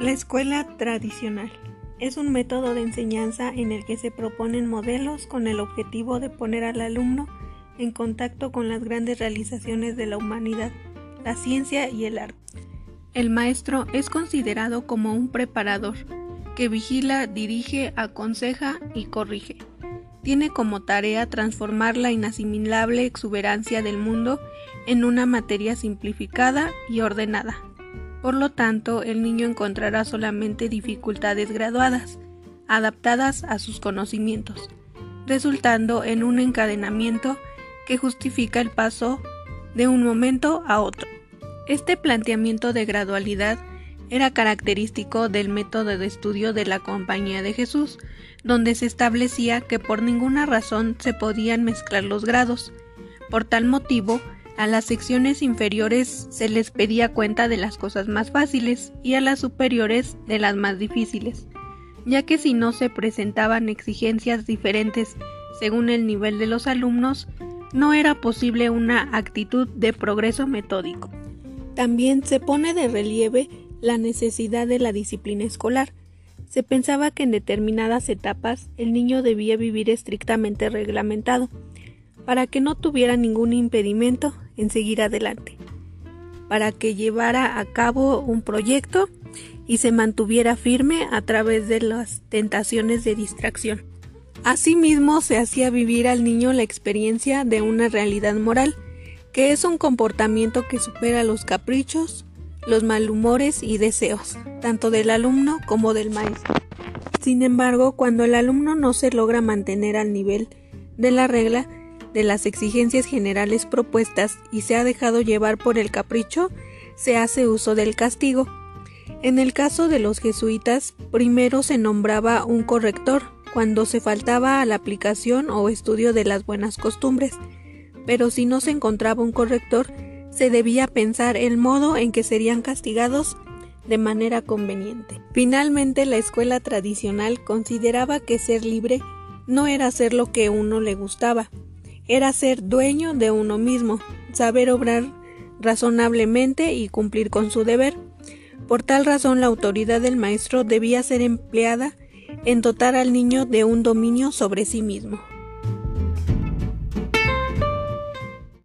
La 0.00 0.12
escuela 0.12 0.66
tradicional 0.78 1.52
es 1.98 2.16
un 2.16 2.32
método 2.32 2.72
de 2.72 2.80
enseñanza 2.80 3.50
en 3.50 3.70
el 3.70 3.84
que 3.84 3.98
se 3.98 4.10
proponen 4.10 4.66
modelos 4.66 5.26
con 5.26 5.46
el 5.46 5.60
objetivo 5.60 6.20
de 6.20 6.30
poner 6.30 6.64
al 6.64 6.80
alumno 6.80 7.28
en 7.76 7.92
contacto 7.92 8.50
con 8.50 8.70
las 8.70 8.82
grandes 8.82 9.18
realizaciones 9.18 9.98
de 9.98 10.06
la 10.06 10.16
humanidad, 10.16 10.72
la 11.22 11.36
ciencia 11.36 11.90
y 11.90 12.06
el 12.06 12.16
arte. 12.16 12.38
El 13.12 13.28
maestro 13.28 13.86
es 13.92 14.08
considerado 14.08 14.86
como 14.86 15.12
un 15.12 15.28
preparador 15.28 15.96
que 16.56 16.70
vigila, 16.70 17.26
dirige, 17.26 17.92
aconseja 17.94 18.80
y 18.94 19.04
corrige. 19.04 19.58
Tiene 20.22 20.48
como 20.48 20.80
tarea 20.80 21.28
transformar 21.28 21.98
la 21.98 22.10
inasimilable 22.10 23.04
exuberancia 23.04 23.82
del 23.82 23.98
mundo 23.98 24.40
en 24.86 25.04
una 25.04 25.26
materia 25.26 25.76
simplificada 25.76 26.70
y 26.88 27.02
ordenada. 27.02 27.58
Por 28.22 28.34
lo 28.34 28.50
tanto, 28.50 29.02
el 29.02 29.22
niño 29.22 29.46
encontrará 29.46 30.04
solamente 30.04 30.68
dificultades 30.68 31.50
graduadas, 31.50 32.18
adaptadas 32.68 33.44
a 33.44 33.58
sus 33.58 33.80
conocimientos, 33.80 34.68
resultando 35.26 36.04
en 36.04 36.22
un 36.22 36.38
encadenamiento 36.38 37.38
que 37.86 37.96
justifica 37.96 38.60
el 38.60 38.70
paso 38.70 39.20
de 39.74 39.88
un 39.88 40.02
momento 40.02 40.62
a 40.66 40.80
otro. 40.80 41.08
Este 41.66 41.96
planteamiento 41.96 42.72
de 42.72 42.84
gradualidad 42.84 43.58
era 44.10 44.32
característico 44.32 45.28
del 45.28 45.48
método 45.48 45.96
de 45.96 46.04
estudio 46.04 46.52
de 46.52 46.66
la 46.66 46.80
Compañía 46.80 47.42
de 47.42 47.52
Jesús, 47.52 47.98
donde 48.42 48.74
se 48.74 48.86
establecía 48.86 49.60
que 49.60 49.78
por 49.78 50.02
ninguna 50.02 50.46
razón 50.46 50.96
se 50.98 51.14
podían 51.14 51.64
mezclar 51.64 52.04
los 52.04 52.24
grados. 52.24 52.72
Por 53.30 53.44
tal 53.44 53.66
motivo, 53.66 54.20
a 54.60 54.66
las 54.66 54.84
secciones 54.84 55.40
inferiores 55.40 56.26
se 56.28 56.50
les 56.50 56.70
pedía 56.70 57.14
cuenta 57.14 57.48
de 57.48 57.56
las 57.56 57.78
cosas 57.78 58.08
más 58.08 58.30
fáciles 58.30 58.92
y 59.02 59.14
a 59.14 59.22
las 59.22 59.38
superiores 59.38 60.18
de 60.26 60.38
las 60.38 60.54
más 60.54 60.78
difíciles, 60.78 61.46
ya 62.04 62.24
que 62.24 62.36
si 62.36 62.52
no 62.52 62.72
se 62.72 62.90
presentaban 62.90 63.70
exigencias 63.70 64.44
diferentes 64.44 65.16
según 65.58 65.88
el 65.88 66.06
nivel 66.06 66.38
de 66.38 66.46
los 66.46 66.66
alumnos, 66.66 67.26
no 67.72 67.94
era 67.94 68.20
posible 68.20 68.68
una 68.68 69.08
actitud 69.16 69.66
de 69.66 69.94
progreso 69.94 70.46
metódico. 70.46 71.08
También 71.74 72.22
se 72.26 72.38
pone 72.38 72.74
de 72.74 72.88
relieve 72.88 73.48
la 73.80 73.96
necesidad 73.96 74.66
de 74.66 74.78
la 74.78 74.92
disciplina 74.92 75.44
escolar. 75.44 75.94
Se 76.50 76.62
pensaba 76.62 77.10
que 77.10 77.22
en 77.22 77.30
determinadas 77.30 78.10
etapas 78.10 78.68
el 78.76 78.92
niño 78.92 79.22
debía 79.22 79.56
vivir 79.56 79.88
estrictamente 79.88 80.68
reglamentado, 80.68 81.48
para 82.26 82.46
que 82.46 82.60
no 82.60 82.74
tuviera 82.74 83.16
ningún 83.16 83.54
impedimento 83.54 84.34
en 84.60 84.70
seguir 84.70 85.02
adelante, 85.02 85.56
para 86.48 86.72
que 86.72 86.94
llevara 86.94 87.58
a 87.58 87.64
cabo 87.64 88.20
un 88.20 88.42
proyecto 88.42 89.08
y 89.66 89.78
se 89.78 89.92
mantuviera 89.92 90.56
firme 90.56 91.06
a 91.10 91.22
través 91.22 91.68
de 91.68 91.80
las 91.80 92.22
tentaciones 92.28 93.04
de 93.04 93.14
distracción. 93.14 93.84
Asimismo, 94.42 95.20
se 95.20 95.36
hacía 95.38 95.70
vivir 95.70 96.08
al 96.08 96.24
niño 96.24 96.52
la 96.52 96.62
experiencia 96.62 97.44
de 97.44 97.62
una 97.62 97.88
realidad 97.88 98.34
moral, 98.34 98.74
que 99.32 99.52
es 99.52 99.64
un 99.64 99.78
comportamiento 99.78 100.66
que 100.66 100.78
supera 100.78 101.24
los 101.24 101.44
caprichos, 101.44 102.24
los 102.66 102.82
malhumores 102.82 103.62
y 103.62 103.78
deseos, 103.78 104.38
tanto 104.60 104.90
del 104.90 105.10
alumno 105.10 105.58
como 105.66 105.94
del 105.94 106.10
maestro. 106.10 106.54
Sin 107.20 107.42
embargo, 107.42 107.92
cuando 107.92 108.24
el 108.24 108.34
alumno 108.34 108.74
no 108.74 108.92
se 108.92 109.10
logra 109.10 109.40
mantener 109.40 109.96
al 109.96 110.12
nivel 110.12 110.48
de 110.96 111.10
la 111.10 111.26
regla, 111.26 111.68
de 112.12 112.24
las 112.24 112.46
exigencias 112.46 113.06
generales 113.06 113.66
propuestas 113.66 114.38
y 114.50 114.62
se 114.62 114.76
ha 114.76 114.84
dejado 114.84 115.20
llevar 115.20 115.58
por 115.58 115.78
el 115.78 115.90
capricho, 115.90 116.50
se 116.96 117.16
hace 117.16 117.48
uso 117.48 117.74
del 117.74 117.96
castigo. 117.96 118.46
En 119.22 119.38
el 119.38 119.52
caso 119.52 119.88
de 119.88 119.98
los 119.98 120.18
jesuitas, 120.18 120.94
primero 121.10 121.62
se 121.62 121.78
nombraba 121.78 122.44
un 122.44 122.62
corrector 122.62 123.22
cuando 123.52 123.84
se 123.84 124.00
faltaba 124.00 124.60
a 124.60 124.66
la 124.66 124.76
aplicación 124.76 125.50
o 125.50 125.68
estudio 125.68 126.12
de 126.12 126.24
las 126.24 126.46
buenas 126.46 126.76
costumbres, 126.76 127.32
pero 128.06 128.30
si 128.30 128.46
no 128.46 128.60
se 128.60 128.70
encontraba 128.70 129.22
un 129.22 129.32
corrector, 129.32 129.88
se 130.30 130.50
debía 130.50 130.86
pensar 130.86 131.36
el 131.36 131.56
modo 131.56 131.96
en 131.96 132.12
que 132.12 132.22
serían 132.22 132.62
castigados 132.62 133.36
de 133.86 133.98
manera 133.98 134.42
conveniente. 134.42 135.20
Finalmente, 135.32 136.06
la 136.06 136.16
escuela 136.16 136.60
tradicional 136.60 137.42
consideraba 137.42 138.20
que 138.20 138.38
ser 138.38 138.64
libre 138.64 139.00
no 139.46 139.66
era 139.66 139.86
hacer 139.86 140.14
lo 140.14 140.30
que 140.30 140.48
uno 140.48 140.80
le 140.80 140.94
gustaba, 140.94 141.50
era 142.10 142.32
ser 142.32 142.68
dueño 142.68 143.14
de 143.14 143.30
uno 143.30 143.56
mismo, 143.56 144.00
saber 144.32 144.70
obrar 144.70 145.04
razonablemente 145.60 146.72
y 146.74 146.88
cumplir 146.88 147.30
con 147.30 147.52
su 147.52 147.62
deber. 147.62 147.94
Por 148.66 148.82
tal 148.82 149.04
razón 149.04 149.40
la 149.40 149.46
autoridad 149.46 150.00
del 150.00 150.16
maestro 150.16 150.64
debía 150.64 151.04
ser 151.04 151.22
empleada 151.22 151.94
en 152.44 152.62
dotar 152.62 152.96
al 152.96 153.12
niño 153.12 153.46
de 153.46 153.62
un 153.62 153.84
dominio 153.84 154.32
sobre 154.32 154.64
sí 154.64 154.82
mismo. 154.82 155.20